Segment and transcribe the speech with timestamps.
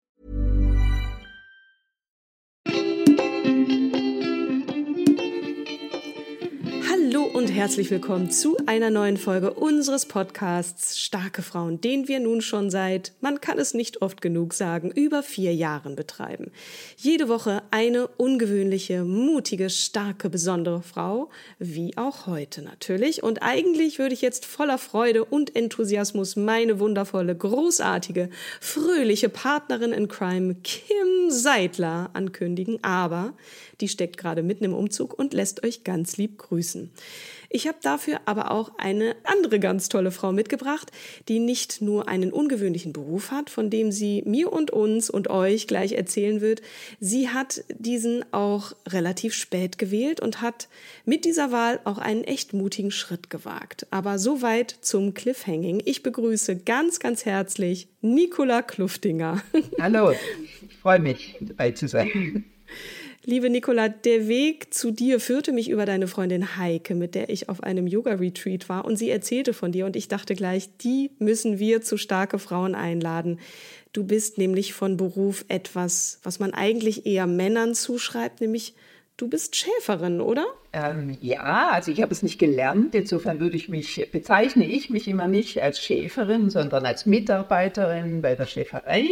[7.41, 12.69] und herzlich willkommen zu einer neuen Folge unseres Podcasts Starke Frauen, den wir nun schon
[12.69, 16.51] seit, man kann es nicht oft genug sagen, über vier Jahren betreiben.
[16.97, 23.23] Jede Woche eine ungewöhnliche, mutige, starke, besondere Frau, wie auch heute natürlich.
[23.23, 30.07] Und eigentlich würde ich jetzt voller Freude und Enthusiasmus meine wundervolle, großartige, fröhliche Partnerin in
[30.07, 33.33] Crime Kim Seidler ankündigen, aber
[33.81, 36.91] die steckt gerade mitten im Umzug und lässt euch ganz lieb grüßen.
[37.53, 40.89] Ich habe dafür aber auch eine andere ganz tolle Frau mitgebracht,
[41.27, 45.67] die nicht nur einen ungewöhnlichen Beruf hat, von dem sie mir und uns und euch
[45.67, 46.61] gleich erzählen wird.
[47.01, 50.69] Sie hat diesen auch relativ spät gewählt und hat
[51.03, 53.85] mit dieser Wahl auch einen echt mutigen Schritt gewagt.
[53.91, 55.81] Aber soweit zum Cliffhanging.
[55.83, 59.43] Ich begrüße ganz, ganz herzlich Nicola Kluftinger.
[59.79, 62.45] Hallo, ich freue mich dabei zu sein.
[63.23, 67.49] Liebe Nicola, der Weg zu dir führte mich über deine Freundin Heike, mit der ich
[67.49, 71.59] auf einem Yoga-Retreat war und sie erzählte von dir und ich dachte gleich, die müssen
[71.59, 73.39] wir zu starke Frauen einladen.
[73.93, 78.73] Du bist nämlich von Beruf etwas, was man eigentlich eher Männern zuschreibt, nämlich
[79.17, 80.47] du bist Schäferin, oder?
[80.73, 82.95] Ähm, ja, also ich habe es nicht gelernt.
[82.95, 88.33] Insofern würde ich mich, bezeichne ich mich immer nicht als Schäferin, sondern als Mitarbeiterin bei
[88.33, 89.05] der Schäferei.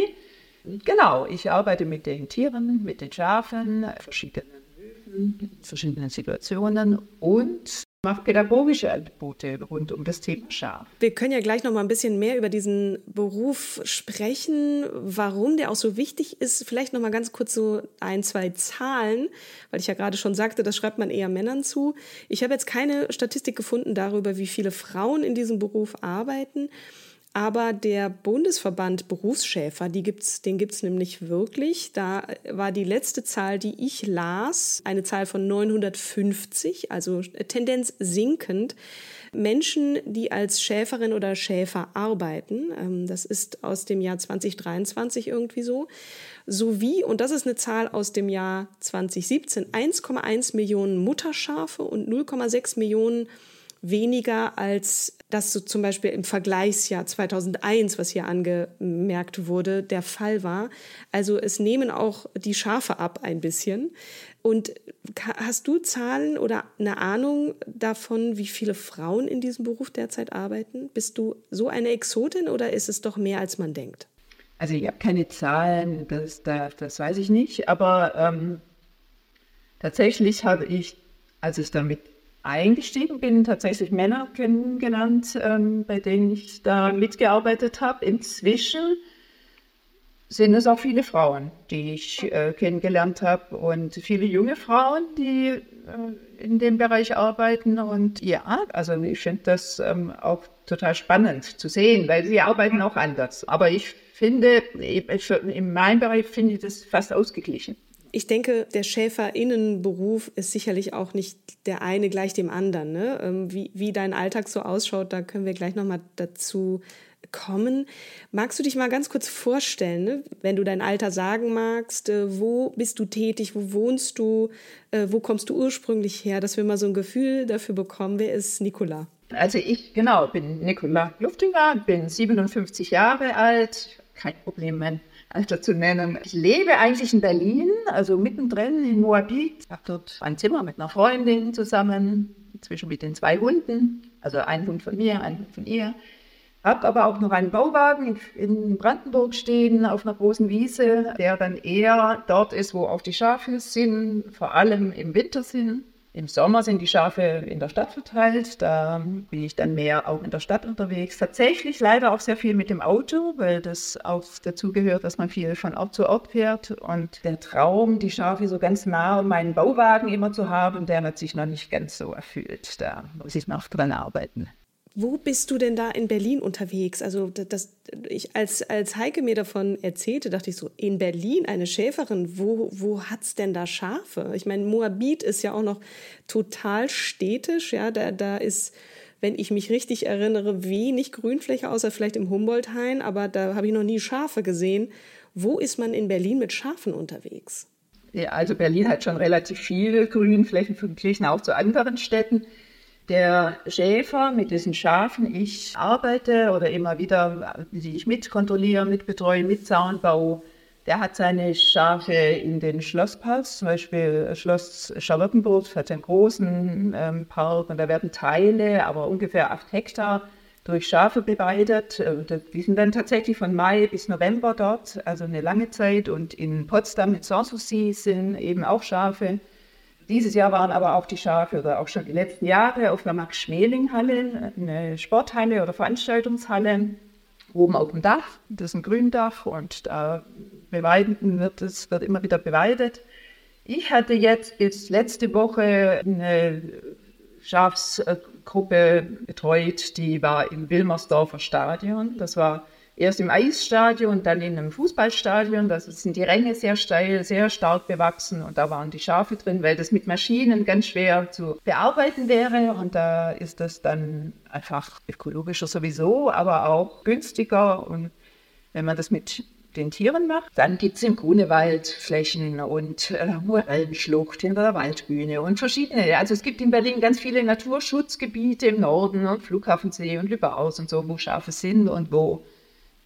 [0.64, 8.22] Genau, ich arbeite mit den Tieren, mit den Schafen, verschiedenen Höfen, verschiedenen Situationen und mache
[8.22, 10.86] pädagogische Angebote rund um das Thema Schaf.
[11.00, 15.70] Wir können ja gleich noch mal ein bisschen mehr über diesen Beruf sprechen, warum der
[15.70, 16.66] auch so wichtig ist.
[16.66, 19.28] Vielleicht noch mal ganz kurz so ein, zwei Zahlen,
[19.70, 21.94] weil ich ja gerade schon sagte, das schreibt man eher Männern zu.
[22.28, 26.70] Ich habe jetzt keine Statistik gefunden darüber, wie viele Frauen in diesem Beruf arbeiten.
[27.32, 31.92] Aber der Bundesverband Berufsschäfer, die gibt's, den gibt's nämlich wirklich.
[31.92, 38.74] Da war die letzte Zahl, die ich las, eine Zahl von 950, also Tendenz sinkend.
[39.32, 45.62] Menschen, die als Schäferin oder Schäfer arbeiten, ähm, das ist aus dem Jahr 2023 irgendwie
[45.62, 45.86] so,
[46.46, 52.76] sowie, und das ist eine Zahl aus dem Jahr 2017, 1,1 Millionen Mutterschafe und 0,6
[52.80, 53.28] Millionen
[53.82, 60.42] weniger als das so zum Beispiel im Vergleichsjahr 2001, was hier angemerkt wurde, der Fall
[60.42, 60.70] war.
[61.12, 63.90] Also es nehmen auch die Schafe ab ein bisschen.
[64.42, 64.74] Und
[65.36, 70.88] hast du Zahlen oder eine Ahnung davon, wie viele Frauen in diesem Beruf derzeit arbeiten?
[70.90, 74.08] Bist du so eine Exotin oder ist es doch mehr, als man denkt?
[74.58, 78.60] Also ich habe keine Zahlen, das, das, das, weiß ich nicht, aber ähm,
[79.78, 80.98] tatsächlich habe ich,
[81.40, 82.09] als es damit
[82.42, 88.04] eingestiegen bin, tatsächlich Männer kennengelernt, ähm, bei denen ich da mitgearbeitet habe.
[88.04, 88.96] Inzwischen
[90.28, 95.48] sind es auch viele Frauen, die ich äh, kennengelernt habe und viele junge Frauen, die
[95.48, 95.62] äh,
[96.38, 97.78] in dem Bereich arbeiten.
[97.78, 102.80] Und ja, also ich finde das ähm, auch total spannend zu sehen, weil sie arbeiten
[102.80, 103.46] auch anders.
[103.48, 107.76] Aber ich finde, in meinem Bereich finde ich das fast ausgeglichen.
[108.12, 112.92] Ich denke, der Schäferinnenberuf ist sicherlich auch nicht der eine gleich dem anderen.
[112.92, 113.20] Ne?
[113.22, 116.80] Ähm, wie, wie dein Alltag so ausschaut, da können wir gleich nochmal dazu
[117.32, 117.86] kommen.
[118.32, 120.24] Magst du dich mal ganz kurz vorstellen, ne?
[120.42, 124.50] wenn du dein Alter sagen magst, äh, wo bist du tätig, wo wohnst du,
[124.90, 128.32] äh, wo kommst du ursprünglich her, dass wir mal so ein Gefühl dafür bekommen, wer
[128.32, 129.06] ist Nicola?
[129.32, 135.00] Also ich, genau, bin Nicola Luftinger, bin 57 Jahre alt, kein Problem, mein
[135.32, 136.18] Alter zu nennen.
[136.24, 139.64] Ich lebe eigentlich in Berlin, also mittendrin in Moabit.
[139.64, 144.02] Ich habe dort ein Zimmer mit einer Freundin zusammen, inzwischen mit den zwei Hunden.
[144.20, 145.94] Also ein Hund von mir, ein Hund von ihr.
[146.64, 151.56] Habe aber auch noch einen Bauwagen in Brandenburg stehen, auf einer großen Wiese, der dann
[151.56, 155.84] eher dort ist, wo auch die Schafe sind, vor allem im Winter sind.
[156.12, 160.24] Im Sommer sind die Schafe in der Stadt verteilt, da bin ich dann mehr auch
[160.24, 161.18] in der Stadt unterwegs.
[161.18, 165.28] Tatsächlich leider auch sehr viel mit dem Auto, weil das auch dazu gehört, dass man
[165.28, 166.72] viel von Ort zu Ort fährt.
[166.72, 171.02] Und der Traum, die Schafe so ganz nah um meinen Bauwagen immer zu haben, der
[171.02, 172.80] hat sich noch nicht ganz so erfüllt.
[172.80, 174.48] Da muss ich noch dran arbeiten.
[174.96, 177.00] Wo bist du denn da in Berlin unterwegs?
[177.00, 177.72] Also das,
[178.08, 182.68] ich, als, als Heike mir davon erzählte, dachte ich so, in Berlin eine Schäferin, wo,
[182.72, 184.32] wo hat's denn da Schafe?
[184.34, 185.80] Ich meine, Moabit ist ja auch noch
[186.26, 188.74] total städtisch, ja, da, da ist,
[189.20, 193.72] wenn ich mich richtig erinnere, wenig Grünfläche, außer vielleicht im Humboldt-Hain, aber da habe ich
[193.72, 194.88] noch nie Schafe gesehen.
[195.34, 197.68] Wo ist man in Berlin mit Schafen unterwegs?
[198.12, 202.44] Ja, also Berlin hat schon relativ viele Grünflächen verglichen auch zu anderen Städten
[203.10, 209.66] der Schäfer mit diesen Schafen, ich arbeite oder immer wieder, die ich mitkontrolliere, mitbetreue, mit
[209.66, 210.44] Zaunbau,
[210.86, 217.26] der hat seine Schafe in den Schlossparks, zum Beispiel Schloss Charlottenburg hat einen großen ähm,
[217.26, 220.22] Park und da werden Teile, aber ungefähr acht Hektar,
[220.64, 222.02] durch Schafe beweidet.
[222.52, 226.08] Die sind dann tatsächlich von Mai bis November dort, also eine lange Zeit.
[226.08, 229.40] Und in Potsdam mit Sanssouci sind eben auch Schafe.
[230.10, 233.12] Dieses Jahr waren aber auch die Schafe oder auch schon die letzten Jahre auf der
[233.12, 236.96] Max-Schmeling-Halle, eine Sporthalle oder Veranstaltungshalle,
[237.54, 238.24] oben auf dem Dach.
[238.48, 240.24] Das ist ein Gründach und da
[240.72, 243.02] beweiden wird es wird immer wieder beweidet.
[243.62, 246.60] Ich hatte jetzt bis letzte Woche eine
[247.40, 252.16] Schafsgruppe betreut, die war im Wilmersdorfer Stadion.
[252.18, 252.66] Das war
[253.00, 255.68] erst im Eisstadion, dann in einem Fußballstadion.
[255.68, 259.62] Da sind die Ränge sehr steil, sehr stark bewachsen und da waren die Schafe drin,
[259.62, 262.74] weil das mit Maschinen ganz schwer zu bearbeiten wäre.
[262.74, 267.88] Und da ist das dann einfach ökologischer sowieso, aber auch günstiger.
[267.88, 268.10] Und
[268.74, 269.44] wenn man das mit
[269.76, 270.50] den Tieren macht.
[270.56, 276.18] Dann gibt es im Grunewald Flächen und äh, Morellenschlucht hinter der Waldbühne und verschiedene.
[276.18, 280.90] Also es gibt in Berlin ganz viele Naturschutzgebiete im Norden und Flughafensee und Lüberaus und
[280.90, 282.44] so, wo Schafe sind und wo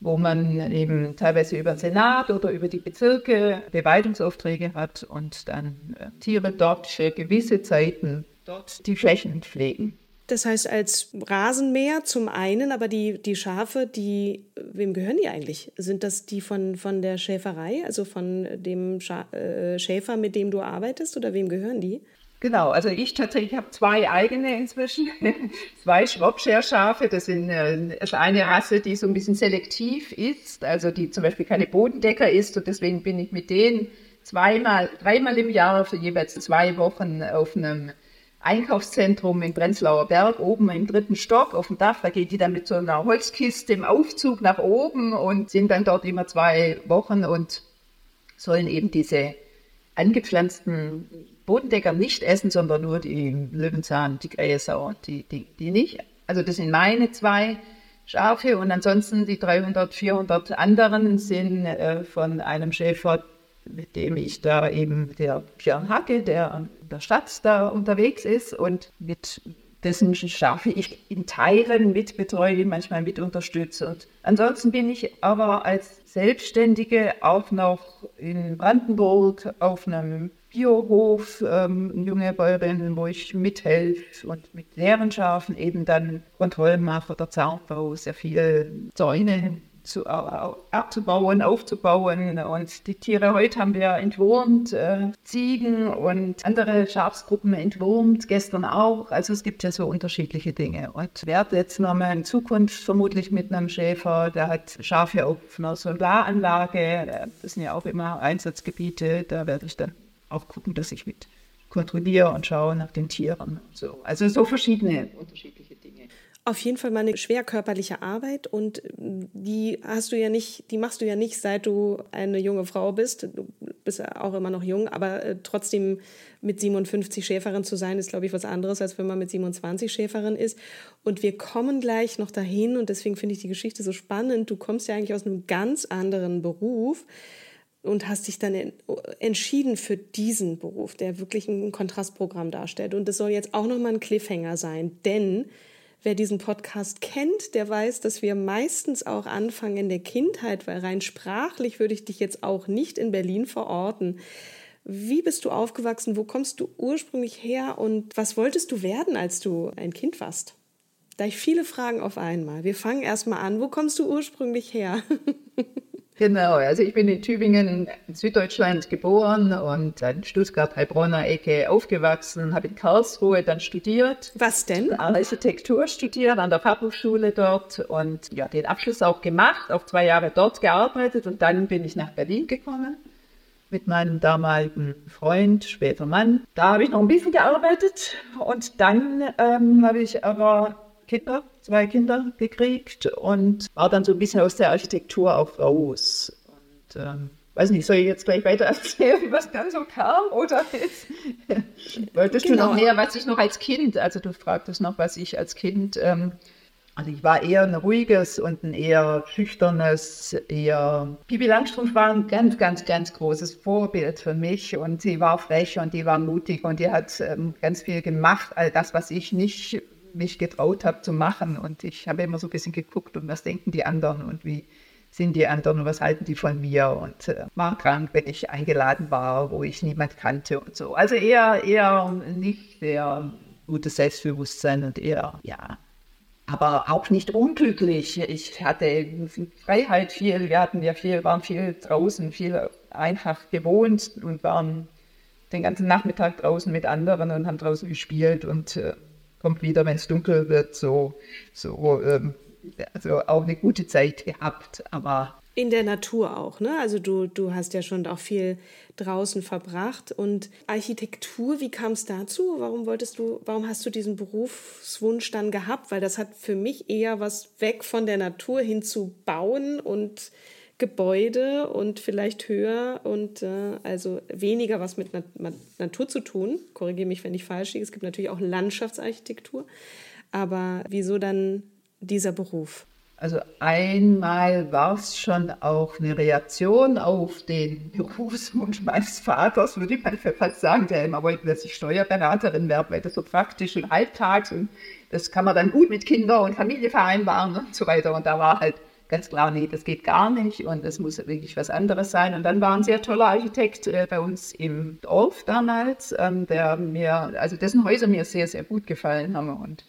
[0.01, 5.97] wo man eben teilweise über den Senat oder über die Bezirke Beweidungsaufträge hat und dann
[5.99, 9.99] äh, Tiere dort für gewisse Zeiten dort die Flächen pflegen.
[10.27, 15.71] Das heißt, als Rasenmäher zum einen, aber die, die Schafe, die, wem gehören die eigentlich?
[15.77, 20.51] Sind das die von, von der Schäferei, also von dem Scha äh, Schäfer, mit dem
[20.51, 22.01] du arbeitest, oder wem gehören die?
[22.41, 25.09] Genau, also ich tatsächlich habe zwei eigene inzwischen,
[25.83, 27.09] zwei Shropshire-Schafe.
[27.09, 31.23] Das sind äh, ist eine Rasse, die so ein bisschen selektiv ist, also die zum
[31.23, 33.89] Beispiel keine Bodendecker ist und deswegen bin ich mit denen
[34.23, 37.93] zweimal, dreimal im Jahr für jeweils zwei Wochen auf einem
[38.41, 42.01] Einkaufszentrum im Prenzlauer Berg, oben im dritten Stock auf dem Dach.
[42.03, 45.85] Da geht die dann mit so einer Holzkiste im Aufzug nach oben und sind dann
[45.85, 47.63] dort immer zwei Wochen und
[48.37, 49.35] sollen eben diese
[49.95, 51.09] angepflanzten
[51.47, 55.99] Bodendecker nicht essen, sondern nur die Löwenzahn, die Gräser und die, die, die nicht.
[56.27, 57.59] Also das sind meine zwei
[58.07, 63.25] Schafe und ansonsten die 300, 400 anderen sind äh, von einem Schäfer,
[63.65, 68.53] mit dem ich da eben, der Björn Hacke, der in der Stadt da unterwegs ist
[68.53, 69.41] und mit
[69.85, 73.89] dessen Schafe ich in Teilen mitbetreue, manchmal mit unterstütze.
[73.89, 82.07] Und ansonsten bin ich aber als Selbstständige auch noch in Brandenburg auf einem Biohof, ähm,
[82.07, 87.97] junge Bäuerinnen, wo ich mithelfe und mit leeren Schafen eben dann Kontrollen mache oder Zaunbau,
[87.97, 92.39] sehr viele Zäune zu, abzubauen, aufzubauen.
[92.39, 99.11] Und die Tiere heute haben wir entwurmt, äh, Ziegen und andere Schafsgruppen entwurmt, gestern auch.
[99.11, 100.93] Also es gibt ja so unterschiedliche Dinge.
[100.93, 105.75] Und werde jetzt nochmal in Zukunft vermutlich mit einem Schäfer, der hat Schafe auf einer
[105.75, 109.93] Solaranlage, das sind ja auch immer Einsatzgebiete, da werde ich dann
[110.29, 111.29] auch gucken, dass ich mit
[111.75, 113.61] kontrolliere und schaue nach den Tieren.
[113.73, 114.01] So.
[114.05, 116.09] Also so verschiedene unterschiedliche Dinge.
[116.47, 120.77] Auf jeden Fall mal eine schwer körperliche Arbeit und die hast du ja nicht, die
[120.77, 123.31] machst du ja nicht, seit du eine junge Frau bist.
[123.35, 123.49] Du
[123.83, 126.01] bist ja auch immer noch jung, aber äh, trotzdem
[126.43, 129.91] mit 57 Schäferin zu sein, ist, glaube ich, was anderes, als wenn man mit 27
[129.91, 130.59] Schäferin ist.
[131.03, 134.51] Und wir kommen gleich noch dahin und deswegen finde ich die Geschichte so spannend.
[134.51, 137.07] Du kommst ja eigentlich aus einem ganz anderen Beruf
[137.85, 138.73] und hast dich dann
[139.21, 142.95] entschieden für diesen Beruf, der wirklich ein Kontrastprogramm darstellt.
[142.95, 145.47] Und das soll jetzt auch nochmal ein Cliffhanger sein, denn
[146.05, 150.81] Wer diesen Podcast kennt, der weiß, dass wir meistens auch anfangen in der Kindheit, weil
[150.81, 154.19] rein sprachlich würde ich dich jetzt auch nicht in Berlin verorten.
[154.85, 156.15] Wie bist du aufgewachsen?
[156.19, 157.79] Wo kommst du ursprünglich her?
[157.79, 160.57] Und was wolltest du werden, als du ein Kind warst?
[161.17, 162.65] Da ich viele Fragen auf einmal.
[162.65, 163.59] Wir fangen erstmal an.
[163.59, 165.03] Wo kommst du ursprünglich her?
[166.17, 172.55] Genau, also ich bin in Tübingen, in Süddeutschland geboren und in Stuttgart, Heilbronner Ecke aufgewachsen,
[172.55, 174.31] habe in Karlsruhe dann studiert.
[174.37, 174.93] Was denn?
[174.93, 180.31] Architektur studiert an der Fachhochschule dort und ja, den Abschluss auch gemacht, auch zwei Jahre
[180.33, 182.97] dort gearbeitet und dann bin ich nach Berlin gekommen
[183.71, 186.43] mit meinem damaligen Freund, später Mann.
[186.55, 190.77] Da habe ich noch ein bisschen gearbeitet und dann ähm, habe ich aber
[191.19, 196.37] Kinder, zwei Kinder gekriegt und war dann so ein bisschen aus der Architektur auch raus.
[196.47, 200.25] Und ähm, weiß nicht, soll ich jetzt gleich weiter erzählen, was dann so kam?
[200.33, 201.07] Oder jetzt,
[202.15, 202.65] wolltest genau.
[202.65, 205.55] du noch mehr, was ich noch als Kind, also du fragtest noch, was ich als
[205.55, 206.33] Kind, ähm,
[206.97, 211.17] also ich war eher ein ruhiges und ein eher schüchternes, eher.
[211.27, 215.81] Pipi Langstrumpf war ein ganz, ganz, ganz großes Vorbild für mich und sie war frech
[215.81, 219.33] und die war mutig und die hat ähm, ganz viel gemacht, all das, was ich
[219.33, 219.83] nicht
[220.15, 221.59] mich getraut habe zu machen.
[221.59, 224.65] Und ich habe immer so ein bisschen geguckt, und was denken die anderen und wie
[225.11, 228.51] sind die anderen und was halten die von mir und äh, war krank, wenn ich
[228.51, 230.95] eingeladen war, wo ich niemand kannte und so.
[230.95, 233.33] Also eher, eher nicht sehr
[233.69, 235.79] gutes Selbstbewusstsein und eher, ja,
[236.47, 238.21] aber auch nicht unglücklich.
[238.21, 239.29] Ich hatte
[239.65, 244.89] Freiheit viel, wir hatten ja viel, waren viel draußen, viel einfach gewohnt und waren
[245.53, 248.95] den ganzen Nachmittag draußen mit anderen und haben draußen gespielt und äh,
[249.45, 251.13] kommt wieder, wenn es dunkel wird, so,
[251.53, 252.33] so ähm,
[252.95, 254.83] also auch eine gute Zeit gehabt.
[254.91, 256.79] Aber in der Natur auch, ne?
[256.81, 258.57] Also du, du hast ja schon auch viel
[258.97, 260.13] draußen verbracht.
[260.13, 262.57] Und Architektur, wie kam es dazu?
[262.57, 265.91] Warum wolltest du, warum hast du diesen Berufswunsch dann gehabt?
[265.91, 270.33] Weil das hat für mich eher was weg von der Natur hin zu bauen und
[270.79, 275.25] Gebäude und vielleicht höher und äh, also weniger was mit Nat
[275.79, 276.59] Natur zu tun.
[276.73, 277.85] Korrigiere mich, wenn ich falsch liege.
[277.85, 279.67] Es gibt natürlich auch Landschaftsarchitektur.
[280.33, 281.63] Aber wieso dann
[282.01, 282.87] dieser Beruf?
[283.17, 290.03] Also einmal war es schon auch eine Reaktion auf den Berufswunsch meines Vaters, würde ich
[290.03, 293.89] mal fast sagen, der immer wollte, dass ich Steuerberaterin werde, weil das so praktisch und
[293.89, 294.69] halbtags und
[295.11, 298.15] das kann man dann gut mit Kinder und Familie vereinbaren und so weiter.
[298.15, 298.75] Und da war halt
[299.15, 302.35] ganz klar, nee, das geht gar nicht und es muss wirklich was anderes sein.
[302.35, 306.77] Und dann war ein sehr toller Architekt äh, bei uns im Dorf damals, ähm, der
[306.77, 309.85] mir, also dessen Häuser mir sehr, sehr gut gefallen haben und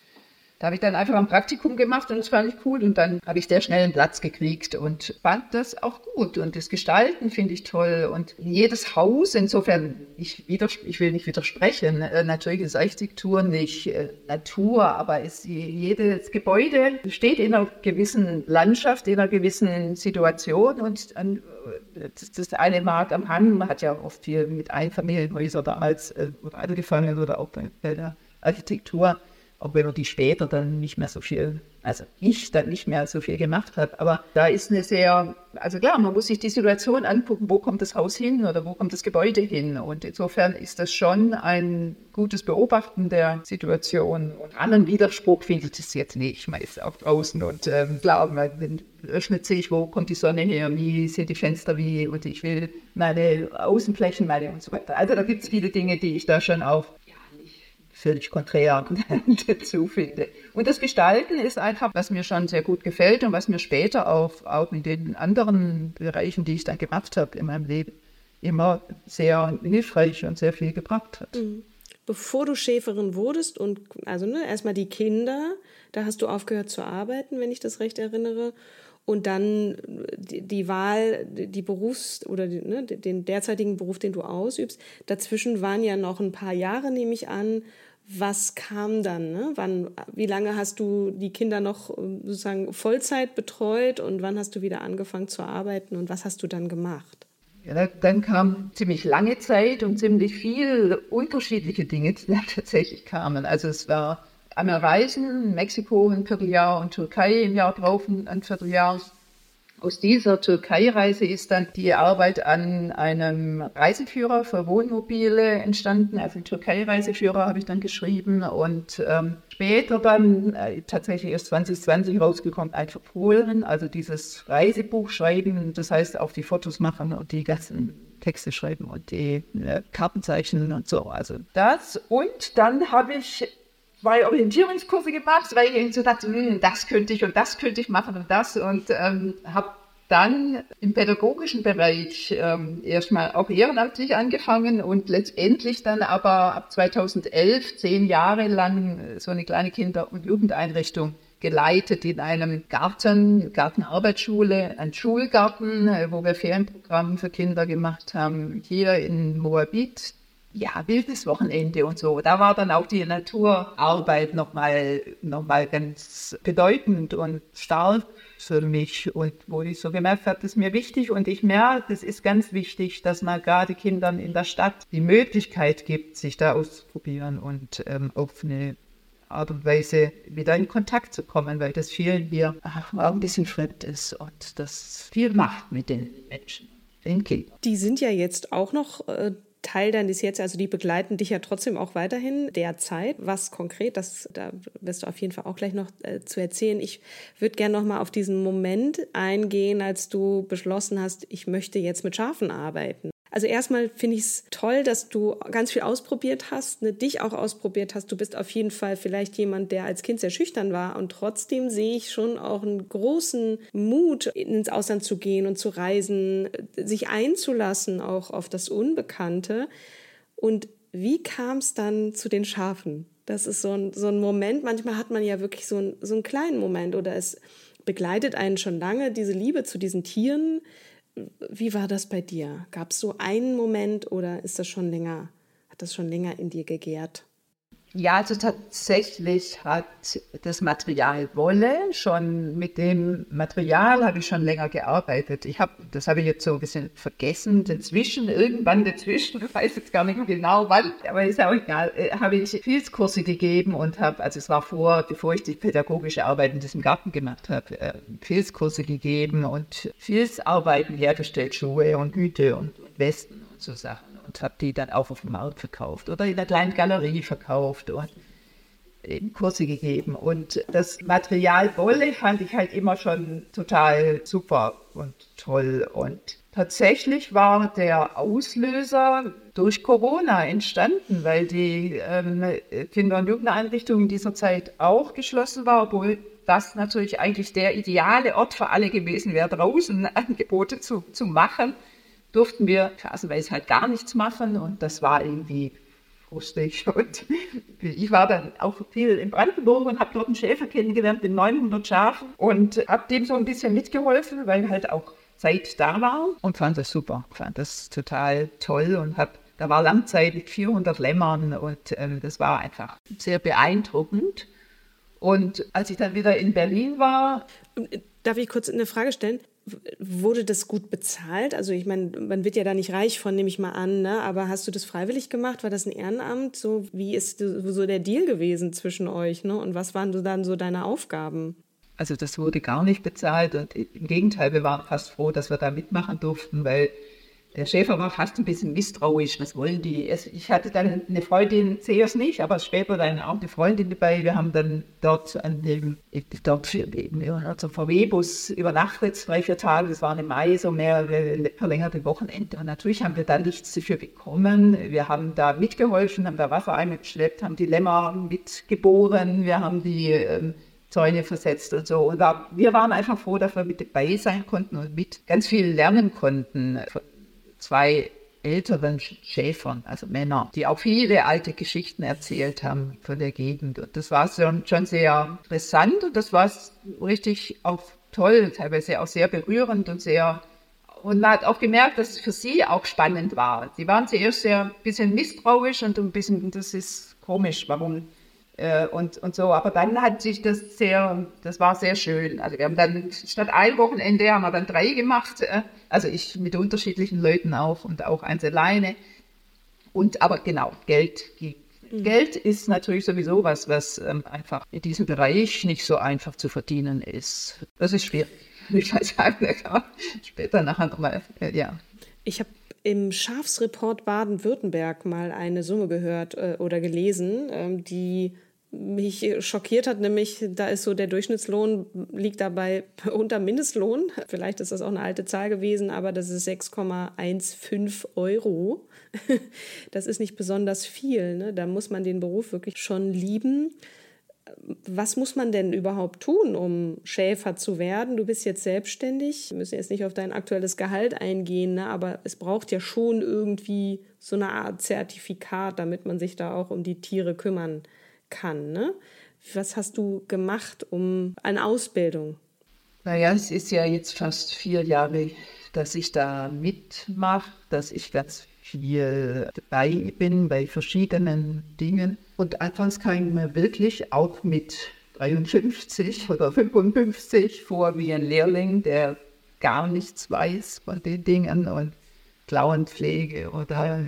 [0.59, 2.81] da habe ich dann einfach ein Praktikum gemacht und das fand ich cool.
[2.81, 6.37] Und dann habe ich sehr schnell einen Platz gekriegt und fand das auch gut.
[6.37, 8.09] Und das Gestalten finde ich toll.
[8.11, 14.13] Und jedes Haus, insofern, ich, ich will nicht widersprechen, äh, natürlich ist Architektur nicht äh,
[14.29, 20.79] Natur, aber ist, jedes Gebäude steht in einer gewissen Landschaft, in einer gewissen Situation.
[20.79, 26.57] Und äh, das, eine mag am Hang, hat ja oft viel mit Einfamilienhäusern damals oder
[26.57, 29.19] angefangen oder auch bei der Architektur
[29.59, 33.07] auch wenn man die später dann nicht mehr so viel, also ich dann nicht mehr
[33.07, 33.99] so viel gemacht habe.
[33.99, 37.81] Aber da ist eine sehr, also klar, man muss sich die Situation angucken, wo kommt
[37.81, 39.77] das Haus hin oder wo kommt das Gebäude hin.
[39.77, 44.33] Und insofern ist das schon ein gutes Beobachten der Situation.
[44.33, 46.47] Und anderen Widerspruch finde ich das jetzt nicht.
[46.47, 50.75] Man ist auch draußen und ähm, klar, man öffnet sich, wo kommt die Sonne her,
[50.75, 54.97] wie sind die Fenster, wie und ich will meine Außenflächen, meine und so weiter.
[54.97, 56.85] Also da gibt es viele Dinge, die ich da schon auch
[57.95, 58.85] völlig konträr
[59.47, 60.27] dazu finde.
[60.53, 64.11] Und das Gestalten ist einfach, was mir schon sehr gut gefällt und was mir später
[64.11, 67.93] auch, auch in den anderen Bereichen, die ich dann gemacht habe in meinem Leben,
[68.41, 71.35] immer sehr hilfreich und sehr viel gebracht hat.
[71.35, 71.63] Mhm.
[72.05, 75.55] Bevor du Schäferin wurdest und also ne, erstmal die Kinder,
[75.93, 78.53] da hast du aufgehört zu arbeiten, wenn ich das recht erinnere.
[79.05, 79.77] Und dann
[80.17, 84.81] die, die Wahl, die Berufs- oder die, ne, den derzeitigen Beruf, den du ausübst.
[85.05, 87.61] Dazwischen waren ja noch ein paar Jahre, nehme ich an,
[88.07, 89.33] was kam dann?
[89.33, 89.51] Ne?
[89.55, 94.55] Wann, wie lange hast du die Kinder noch ähm, sozusagen Vollzeit betreut und wann hast
[94.55, 97.25] du wieder angefangen zu arbeiten und was hast du dann gemacht?
[97.63, 103.45] Ja, dann kam ziemlich lange Zeit und ziemlich viel unterschiedliche Dinge, die tatsächlich kamen.
[103.45, 104.23] Also es war
[104.55, 109.01] einmal Reisen, Mexiko ein Vierteljahr und Türkei im Jahr drauf ein Vierteljahr.
[109.85, 116.17] Aus dieser Türkei-Reise ist dann die Arbeit an einem Reiseführer für Wohnmobile entstanden.
[116.17, 122.73] Also Türkei-Reiseführer habe ich dann geschrieben und ähm, später dann äh, tatsächlich erst 2020 rausgekommen,
[122.73, 127.93] einfach Polen, also dieses Reisebuch schreiben, das heißt auch die Fotos machen und die ganzen
[128.21, 131.03] Texte schreiben und die äh, Karten zeichnen und so.
[131.03, 132.01] Also das.
[132.09, 133.47] Und dann habe ich
[134.01, 137.89] zwei Orientierungskurse gemacht, weil ich so dachte, hm, das könnte ich und das könnte ich
[137.89, 139.69] machen und das und ähm, habe
[140.07, 147.77] dann im pädagogischen Bereich ähm, erstmal auch ehrenamtlich angefangen und letztendlich dann aber ab 2011
[147.77, 154.93] zehn Jahre lang so eine kleine Kinder- und Jugendeinrichtung geleitet in einem Garten, Gartenarbeitsschule, ein
[154.93, 160.13] Schulgarten, äh, wo wir Ferienprogramm für Kinder gemacht haben, hier in Moabit.
[160.57, 162.21] Ja, wildes Wochenende und so.
[162.21, 168.05] Da war dann auch die Naturarbeit nochmal noch mal ganz bedeutend und stark
[168.37, 171.87] für mich und wo ich so gemerkt habe, das ist mir wichtig und ich merke,
[171.89, 176.37] das ist ganz wichtig, dass man gerade Kindern in der Stadt die Möglichkeit gibt, sich
[176.37, 178.77] da auszuprobieren und ähm, auf eine
[179.27, 183.45] Art und Weise wieder in Kontakt zu kommen, weil das vielen hier auch ein bisschen
[183.45, 186.69] fremd ist und das viel macht mit den Menschen,
[187.03, 187.57] den Kindern.
[187.65, 189.33] Die sind ja jetzt auch noch äh,
[189.65, 193.15] Teil deines Jetzt, also die begleiten dich ja trotzdem auch weiterhin derzeit.
[193.17, 196.79] Was konkret, das da wirst du auf jeden Fall auch gleich noch äh, zu erzählen.
[196.79, 197.01] Ich
[197.39, 202.03] würde gerne noch mal auf diesen Moment eingehen, als du beschlossen hast, ich möchte jetzt
[202.03, 203.09] mit Schafen arbeiten.
[203.35, 207.33] Also erstmal finde ich es toll, dass du ganz viel ausprobiert hast, ne, dich auch
[207.33, 208.09] ausprobiert hast.
[208.09, 211.69] Du bist auf jeden Fall vielleicht jemand, der als Kind sehr schüchtern war und trotzdem
[211.69, 217.09] sehe ich schon auch einen großen Mut, ins Ausland zu gehen und zu reisen, sich
[217.09, 219.67] einzulassen auch auf das Unbekannte.
[220.37, 223.05] Und wie kam es dann zu den Schafen?
[223.25, 226.13] Das ist so ein, so ein Moment, manchmal hat man ja wirklich so, ein, so
[226.13, 227.41] einen kleinen Moment oder es
[227.83, 230.61] begleitet einen schon lange, diese Liebe zu diesen Tieren,
[231.49, 232.67] wie war das bei dir?
[232.71, 235.29] Gab es so einen Moment oder ist das schon länger,
[235.69, 237.25] hat das schon länger in dir gegärt?
[237.97, 239.85] Ja, also tatsächlich hat
[240.41, 245.45] das Material Wolle schon mit dem Material habe ich schon länger gearbeitet.
[245.45, 249.77] Ich habe, das habe ich jetzt so ein bisschen vergessen, dazwischen, irgendwann dazwischen, ich weiß
[249.77, 253.97] jetzt gar nicht genau wann, aber ist auch egal, äh, habe ich Filzkurse gegeben und
[253.97, 257.79] habe, also es war vor, bevor ich die pädagogische Arbeit in diesem Garten gemacht habe,
[257.79, 264.41] äh, Filzkurse gegeben und Filzarbeiten hergestellt, Schuhe und Hüte und Westen und so Sachen und
[264.41, 268.09] habe die dann auch auf dem Markt verkauft oder in der kleinen Galerie verkauft und
[269.03, 270.15] eben Kurse gegeben.
[270.15, 275.87] Und das Material Wolle fand ich halt immer schon total super und toll.
[275.93, 276.19] Und
[276.51, 282.43] tatsächlich war der Auslöser durch Corona entstanden, weil die ähm,
[282.91, 288.35] Kinder- und Jugendeinrichtung in dieser Zeit auch geschlossen war, obwohl das natürlich eigentlich der ideale
[288.35, 291.75] Ort für alle gewesen wäre, draußen Angebote zu, zu machen
[292.35, 295.71] durften wir phasenweise halt gar nichts machen und das war irgendwie
[296.27, 296.85] frustig.
[296.95, 297.25] Und
[297.79, 301.85] ich war dann auch viel in Brandenburg und habe dort einen Schäfer kennengelernt mit 900
[301.85, 306.57] Schafen und habe dem so ein bisschen mitgeholfen, weil halt auch Zeit da war und
[306.57, 311.53] fand das super, fand das total toll und habe da war Langzeit mit 400 Lämmern
[311.53, 314.47] und ähm, das war einfach sehr beeindruckend.
[315.19, 317.47] Und als ich dann wieder in Berlin war.
[318.23, 319.39] Darf ich kurz eine Frage stellen?
[319.99, 321.55] Wurde das gut bezahlt?
[321.55, 324.21] Also ich meine, man wird ja da nicht reich von, nehme ich mal an, ne?
[324.21, 325.63] aber hast du das freiwillig gemacht?
[325.63, 326.55] War das ein Ehrenamt?
[326.55, 329.43] So, wie ist so der Deal gewesen zwischen euch?
[329.43, 329.57] Ne?
[329.57, 331.55] Und was waren dann so deine Aufgaben?
[331.97, 335.57] Also das wurde gar nicht bezahlt und im Gegenteil, wir waren fast froh, dass wir
[335.57, 336.89] da mitmachen durften, weil
[337.55, 339.39] der Schäfer war fast ein bisschen misstrauisch.
[339.39, 340.09] Was wollen die?
[340.09, 344.23] Ich hatte dann eine Freundin, zuerst nicht, aber später dann auch eine Freundin dabei.
[344.23, 345.97] Wir haben dann dort an dem,
[346.43, 346.85] dort für,
[347.45, 349.87] also VW-Bus übernachtet, drei, vier Tage.
[349.87, 352.57] Das war im Mai, so mehrere verlängerte Wochenende.
[352.57, 354.77] Und natürlich haben wir dann nichts dafür bekommen.
[354.89, 360.11] Wir haben da mitgeholfen, haben da Wassereimer geschleppt, haben die Lämmer mitgeboren, wir haben die
[360.11, 360.55] ähm,
[360.89, 362.09] Zäune versetzt und so.
[362.09, 362.19] Und
[362.51, 366.13] wir waren einfach froh, dass wir mit dabei sein konnten und mit ganz viel lernen
[366.13, 366.79] konnten
[367.57, 368.11] zwei
[368.43, 373.79] älteren Schäfern, also Männer, die auch viele alte Geschichten erzählt haben von der Gegend.
[373.79, 376.51] Und das war schon, schon sehr interessant und das war
[377.01, 380.41] richtig auch toll, teilweise auch sehr berührend und sehr
[381.05, 383.71] und man hat auch gemerkt, dass es für sie auch spannend war.
[383.77, 388.07] Sie waren zuerst sehr ein bisschen misstrauisch und ein bisschen, das ist komisch, warum
[388.57, 389.53] äh, und, und so.
[389.53, 392.39] Aber dann hat sich das sehr, das war sehr schön.
[392.39, 395.41] Also wir haben dann statt ein Wochenende haben wir dann drei gemacht.
[395.41, 398.95] Äh, also ich mit unterschiedlichen Leuten auch und auch eins alleine.
[399.93, 401.23] Und aber genau, Geld.
[401.39, 402.03] Mhm.
[402.03, 406.49] Geld ist natürlich sowieso was, was ähm, einfach in diesem Bereich nicht so einfach zu
[406.49, 407.65] verdienen ist.
[407.77, 408.29] Das ist schwierig.
[408.69, 409.47] Ich weiß sagen,
[410.23, 411.77] später nachher nochmal, äh, ja.
[412.23, 412.49] Ich habe
[412.81, 418.33] im Schafsreport Baden-Württemberg mal eine Summe gehört äh, oder gelesen, ähm, die
[418.77, 422.83] mich schockiert hat, nämlich da ist so der Durchschnittslohn liegt dabei
[423.13, 424.11] unter Mindestlohn.
[424.27, 428.87] Vielleicht ist das auch eine alte Zahl gewesen, aber das ist 6,15 Euro.
[429.91, 431.37] Das ist nicht besonders viel.
[431.37, 431.53] Ne?
[431.53, 433.71] Da muss man den Beruf wirklich schon lieben
[434.87, 438.15] was muss man denn überhaupt tun, um Schäfer zu werden?
[438.15, 441.87] Du bist jetzt selbstständig, wir müssen jetzt nicht auf dein aktuelles Gehalt eingehen, ne?
[441.87, 446.69] aber es braucht ja schon irgendwie so eine Art Zertifikat, damit man sich da auch
[446.69, 447.91] um die Tiere kümmern kann.
[448.43, 448.93] Ne?
[449.53, 452.37] Was hast du gemacht um eine Ausbildung?
[453.03, 455.29] Naja, es ist ja jetzt fast vier Jahre,
[455.73, 462.17] dass ich da mitmache, dass ich ganz viel dabei bin bei verschiedenen Dingen.
[462.37, 464.75] Und anfangs kam mir wirklich auch mit
[465.17, 469.17] 53 oder 55 vor wie ein Lehrling, der
[469.59, 471.93] gar nichts weiß von den Dingen und
[472.47, 474.03] Klauenpflege oder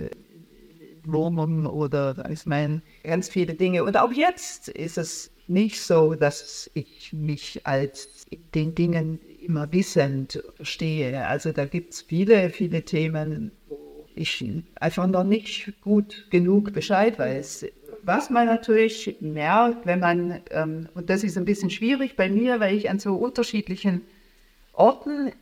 [1.08, 3.82] Blumen oder ich meine ganz viele Dinge.
[3.84, 10.42] Und auch jetzt ist es nicht so, dass ich mich als den Dingen immer wissend
[10.56, 11.26] verstehe.
[11.26, 13.50] Also da gibt es viele, viele Themen,
[14.14, 14.44] ich
[14.80, 17.66] einfach noch nicht gut genug Bescheid weiß.
[18.02, 22.60] Was man natürlich merkt, wenn man, ähm, und das ist ein bisschen schwierig bei mir,
[22.60, 24.02] weil ich an so unterschiedlichen
[24.72, 25.32] Orten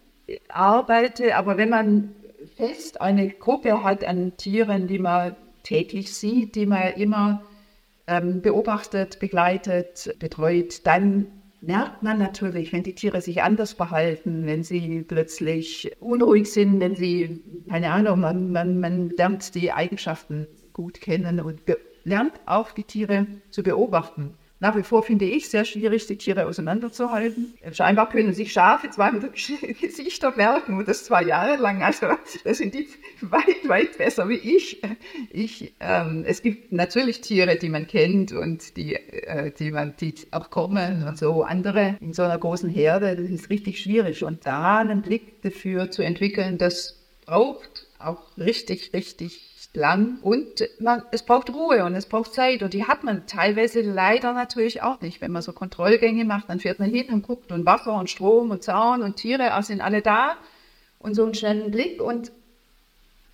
[0.48, 2.14] arbeite, aber wenn man
[2.56, 7.42] fest eine Gruppe hat an Tieren, die man täglich sieht, die man immer
[8.06, 11.26] ähm, beobachtet, begleitet, betreut, dann
[11.60, 16.94] merkt man natürlich, wenn die Tiere sich anders verhalten, wenn sie plötzlich unruhig sind, wenn
[16.94, 21.60] sie, keine Ahnung, man, man, man lernt die Eigenschaften gut kennen und
[22.04, 24.34] lernt auch die Tiere zu beobachten.
[24.58, 27.52] Nach wie vor finde ich sehr schwierig, die Tiere auseinanderzuhalten.
[27.72, 29.30] Scheinbar können sich Schafe zwar mit
[29.80, 31.82] Gesichter merken und das zwei Jahre lang.
[31.82, 32.06] Also
[32.42, 32.88] das sind die
[33.20, 34.80] weit, weit besser wie ich.
[35.30, 40.14] ich ähm, es gibt natürlich Tiere, die man kennt und die, äh, die man die
[40.30, 41.42] auch kommen und so.
[41.42, 44.24] Andere in so einer großen Herde, das ist richtig schwierig.
[44.24, 51.02] Und da einen Blick dafür zu entwickeln, das braucht auch richtig, richtig lang und man,
[51.12, 55.00] es braucht Ruhe und es braucht Zeit und die hat man teilweise leider natürlich auch
[55.00, 55.20] nicht.
[55.20, 58.50] Wenn man so Kontrollgänge macht, dann fährt man hin und guckt und Wasser und Strom
[58.50, 60.36] und Zaun und Tiere also sind alle da
[60.98, 62.32] und so einen schnellen Blick und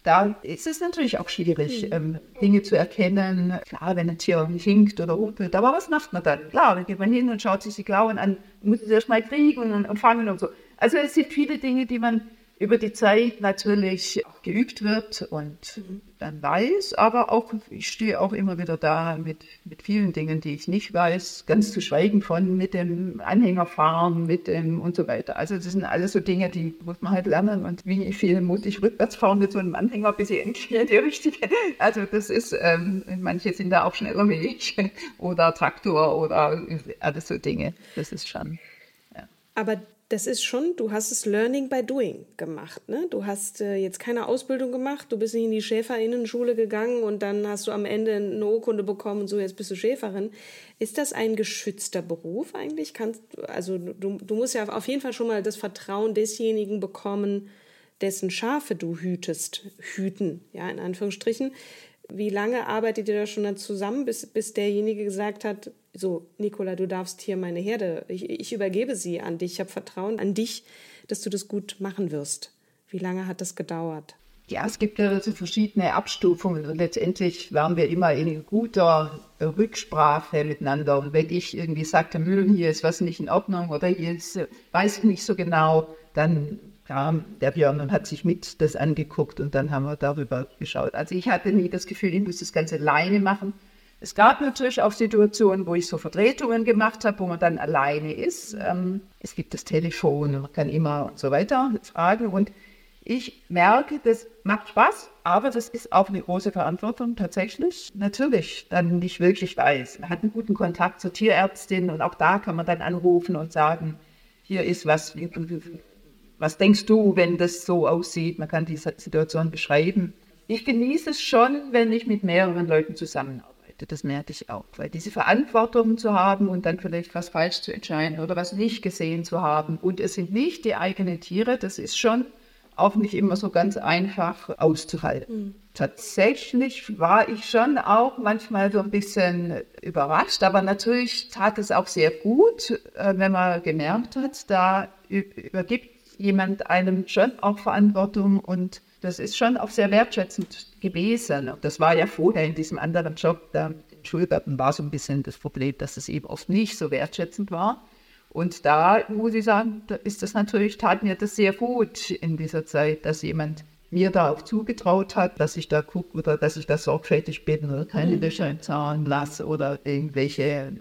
[0.02, 1.92] da ist es natürlich auch schwierig, mhm.
[1.92, 3.58] ähm, Dinge zu erkennen.
[3.66, 6.48] Klar, wenn ein Tier hinkt oder rumpelt, aber was macht man dann?
[6.50, 9.22] Klar, dann geht man hin und schaut sich die Klauen an, muss es erst mal
[9.22, 10.48] kriegen und, und fangen und so.
[10.76, 12.22] Also es sind viele Dinge, die man
[12.62, 15.82] über die Zeit natürlich geübt wird und
[16.20, 20.54] dann weiß, aber auch, ich stehe auch immer wieder da mit, mit vielen Dingen, die
[20.54, 25.36] ich nicht weiß, ganz zu schweigen von mit dem Anhängerfahren, mit dem und so weiter.
[25.36, 27.64] Also das sind alles so Dinge, die muss man halt lernen.
[27.64, 30.96] Und wie viel muss ich rückwärts fahren mit so einem Anhänger, bis ich endlich die
[30.96, 31.48] richtige,
[31.80, 34.76] also das ist, ähm, manche sind da auch schneller wie ich
[35.18, 36.64] oder Traktor oder
[37.00, 38.60] alles so Dinge, das ist schon.
[39.54, 42.86] Aber das ist schon, du hast es Learning by Doing gemacht.
[42.86, 43.06] Ne?
[43.08, 47.22] Du hast äh, jetzt keine Ausbildung gemacht, du bist nicht in die Schäferinnenschule gegangen und
[47.22, 50.30] dann hast du am Ende eine Urkunde bekommen und so, jetzt bist du Schäferin.
[50.78, 52.92] Ist das ein geschützter Beruf eigentlich?
[52.92, 57.48] Kannst, also du, du musst ja auf jeden Fall schon mal das Vertrauen desjenigen bekommen,
[58.02, 61.52] dessen Schafe du hütest, hüten, ja, in Anführungsstrichen.
[62.12, 66.74] Wie lange arbeitet ihr da schon dann zusammen, bis, bis derjenige gesagt hat, so, Nicola,
[66.76, 70.34] du darfst hier meine Herde, ich, ich übergebe sie an dich, ich habe Vertrauen an
[70.34, 70.64] dich,
[71.08, 72.52] dass du das gut machen wirst.
[72.88, 74.14] Wie lange hat das gedauert?
[74.48, 80.44] Ja, es gibt ja so verschiedene Abstufungen und letztendlich waren wir immer in guter Rücksprache
[80.44, 80.98] miteinander.
[80.98, 84.38] Und wenn ich irgendwie sagte, hier ist was nicht in Ordnung oder hier ist,
[84.72, 89.40] weiß ich nicht so genau, dann kam der Björn und hat sich mit das angeguckt
[89.40, 90.94] und dann haben wir darüber geschaut.
[90.94, 93.54] Also ich hatte nie das Gefühl, ich muss das Ganze alleine machen,
[94.02, 98.12] es gab natürlich auch Situationen, wo ich so Vertretungen gemacht habe, wo man dann alleine
[98.12, 98.54] ist.
[98.54, 102.26] Ähm, es gibt das Telefon man kann immer und so weiter fragen.
[102.26, 102.50] Und
[103.04, 107.90] ich merke, das macht Spaß, aber das ist auch eine große Verantwortung tatsächlich.
[107.94, 110.00] Natürlich, dann nicht wirklich weiß.
[110.00, 113.52] Man hat einen guten Kontakt zur Tierärztin und auch da kann man dann anrufen und
[113.52, 113.98] sagen,
[114.42, 115.16] hier ist was,
[116.38, 118.40] was denkst du, wenn das so aussieht?
[118.40, 120.12] Man kann die Situation beschreiben.
[120.48, 122.96] Ich genieße es schon, wenn ich mit mehreren Leuten
[123.82, 124.64] zusammenarbeite das merke ich auch.
[124.76, 128.82] Weil diese Verantwortung zu haben und dann vielleicht was falsch zu entscheiden oder was nicht
[128.82, 132.26] gesehen zu haben und es sind nicht die eigenen Tiere, das ist schon
[132.74, 135.36] auch nicht immer so ganz einfach auszuhalten.
[135.36, 135.54] Mhm.
[135.74, 141.86] Tatsächlich war ich schon auch manchmal so ein bisschen überrascht, aber natürlich tat es auch
[141.86, 148.80] sehr gut, äh, wenn man gemerkt hat, da übergibt jemand einem schon auch Verantwortung und
[149.02, 151.52] das ist schon auch sehr wertschätzend gewesen.
[151.60, 153.68] Das war ja vorher in diesem anderen Job da
[154.02, 157.50] den Schulgarten war so ein bisschen das Problem, dass es eben oft nicht so wertschätzend
[157.50, 157.84] war.
[158.30, 162.36] Und da muss ich sagen, da ist das natürlich, tat mir das sehr gut in
[162.36, 166.56] dieser Zeit, dass jemand mir da auch zugetraut hat, dass ich da gucke oder dass
[166.56, 168.22] ich da sorgfältig bin oder keine mhm.
[168.22, 170.72] Löcher Zaun lasse oder irgendwelche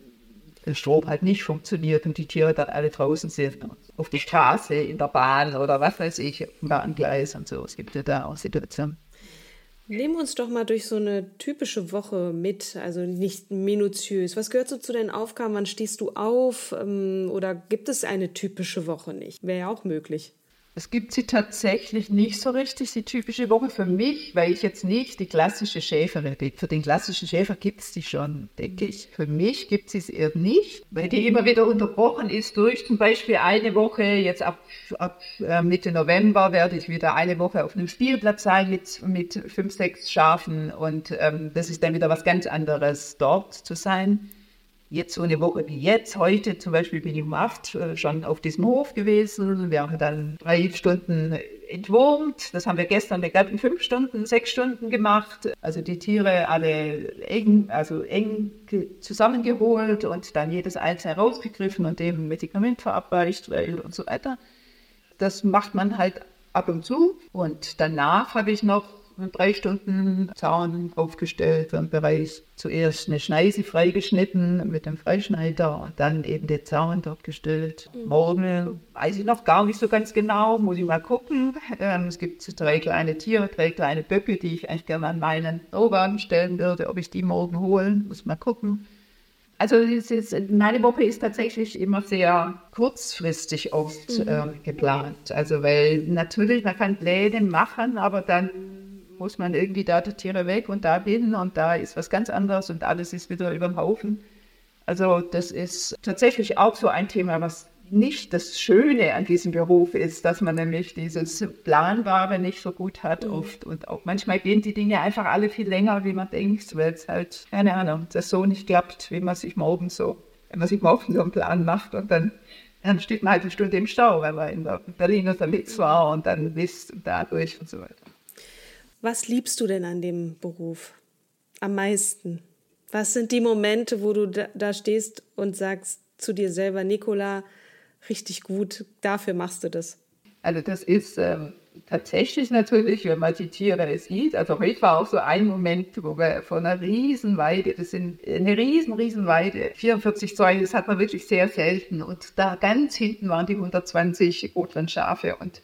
[0.74, 3.58] Strom halt nicht funktioniert und die Tiere dann alle draußen sind,
[3.97, 7.63] auf die Straße, in der Bahn oder was weiß ich, dem Bahngleis und so.
[7.63, 8.97] Es gibt ja da auch Situationen.
[9.88, 14.38] Nehmen uns doch mal durch so eine typische Woche mit, also nicht minutiös.
[14.38, 15.54] Was gehört so zu deinen Aufgaben?
[15.54, 16.74] Wann stehst du auf?
[16.80, 19.43] Ähm, oder gibt es eine typische Woche nicht?
[19.43, 20.34] Wäre ja auch möglich.
[20.73, 24.86] Es gibt sie tatsächlich nicht so richtig, die typische Woche für mich, weil ich jetzt
[24.86, 26.53] nicht die klassische Schäferin bin.
[26.55, 29.10] Für den klassischen Schäfer gibt es die schon, denke ich.
[29.12, 32.97] Für mich gibt es sie eher nicht, weil die immer wieder unterbrochen ist durch zum
[32.97, 34.60] Beispiel eine Woche, jetzt ab,
[34.97, 39.43] ab äh, Mitte November werde ich wieder eine Woche auf einem Spielplatz sein mit, mit
[39.47, 44.31] fünf, sechs Schafen und ähm, das ist dann wieder was ganz anderes, dort zu sein
[44.91, 48.25] jetzt so eine Woche wie jetzt, heute zum Beispiel bin ich um acht äh, schon
[48.25, 49.71] auf diesem Hof gewesen.
[49.71, 52.54] Wir haben dann drei Stunden entwurmt.
[52.54, 55.49] Das haben wir gestern in fünf Stunden, sechs Stunden gemacht.
[55.62, 58.51] Also die Tiere alle eng, also eng
[58.99, 64.38] zusammengeholt und dann jedes einzelne rausgegriffen und dem Medikament verabreicht und so weiter.
[65.17, 67.17] Das macht man halt ab und zu.
[67.32, 69.01] Und danach habe ich noch
[69.32, 72.43] drei Stunden Zaun aufgestellt im Bereich.
[72.56, 77.89] Zuerst eine Schneise freigeschnitten mit dem Freischneider und dann eben den Zaun dort gestellt.
[77.93, 78.10] Mhm.
[78.10, 81.56] Morgen weiß ich noch gar nicht so ganz genau, muss ich mal gucken.
[81.80, 85.62] Ähm, es gibt drei kleine Tiere, drei kleine Böcke, die ich eigentlich gerne an meinen
[85.74, 86.89] Rohwagen stellen würde.
[86.89, 88.86] Ob ich die morgen holen, muss mal gucken.
[89.62, 94.28] Also ist, meine Woche ist tatsächlich immer sehr kurzfristig oft mhm.
[94.28, 95.32] äh, geplant.
[95.32, 98.50] Also weil natürlich, man kann Pläne machen, aber dann
[99.21, 102.31] muss man irgendwie da die Tiere weg und da hin und da ist was ganz
[102.31, 104.19] anderes und alles ist wieder über dem Haufen.
[104.88, 109.93] Also das ist tatsächlich auch so ein Thema, was nicht das Schöne an diesem Beruf
[109.93, 113.34] ist, dass man nämlich dieses Planbare nicht so gut hat mhm.
[113.34, 116.93] oft und auch manchmal gehen die Dinge einfach alle viel länger, wie man denkt, weil
[116.93, 120.17] es halt, keine Ahnung, das so nicht klappt, wie man sich morgen so,
[120.49, 122.31] wenn man sich morgen so einen Plan macht und dann,
[122.81, 126.25] dann steht man halt eine Stunde im Stau, weil man in Berlin unterwegs war und
[126.25, 128.11] dann wisst und dadurch und so weiter.
[129.02, 130.94] Was liebst du denn an dem Beruf
[131.60, 132.42] am meisten?
[132.92, 137.44] Was sind die Momente, wo du da, stehst und sagst zu dir selber, Nicola,
[138.10, 139.98] richtig gut, dafür machst du das?
[140.44, 141.54] Also das ist ähm,
[141.88, 144.36] tatsächlich natürlich, wenn man die Tiere sieht.
[144.36, 148.56] Also heute war auch so ein Moment, wo wir von einer Riesenweide, das sind eine
[148.56, 152.04] riesen, Riesenweide, 44 Zäune, das hat man wirklich sehr selten.
[152.04, 155.64] Und da ganz hinten waren die 120 Rotwandschafe und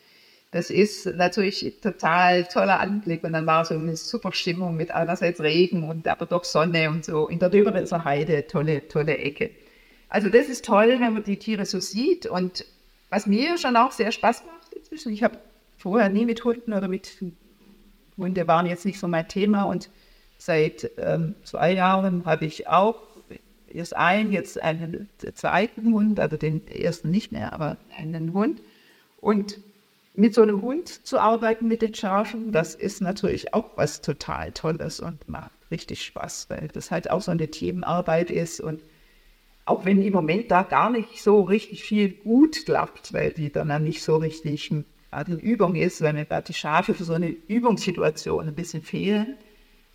[0.51, 5.41] das ist natürlich total toller Anblick und dann war so eine super Stimmung mit einerseits
[5.41, 7.27] Regen und aber doch Sonne und so.
[7.27, 9.51] In der Döberitzer Heide, tolle, tolle Ecke.
[10.09, 12.65] Also das ist toll, wenn man die Tiere so sieht und
[13.09, 15.37] was mir schon auch sehr Spaß macht inzwischen, ich habe
[15.77, 17.21] vorher nie mit Hunden oder mit
[18.17, 19.89] Hunde waren jetzt nicht so mein Thema und
[20.37, 23.01] seit ähm, zwei Jahren habe ich auch
[23.67, 28.61] erst einen, jetzt einen zweiten Hund, also den ersten nicht mehr, aber einen Hund
[29.19, 29.59] und
[30.17, 34.51] mit so einem Hund zu arbeiten, mit den Schafen, das ist natürlich auch was total
[34.51, 38.81] Tolles und macht richtig Spaß, weil das halt auch so eine Teamarbeit ist und
[39.65, 43.83] auch wenn im Moment da gar nicht so richtig viel gut klappt, weil die dann
[43.83, 44.73] nicht so richtig
[45.11, 48.81] gerade in Übung ist, weil mir gerade die Schafe für so eine Übungssituation ein bisschen
[48.81, 49.37] fehlen,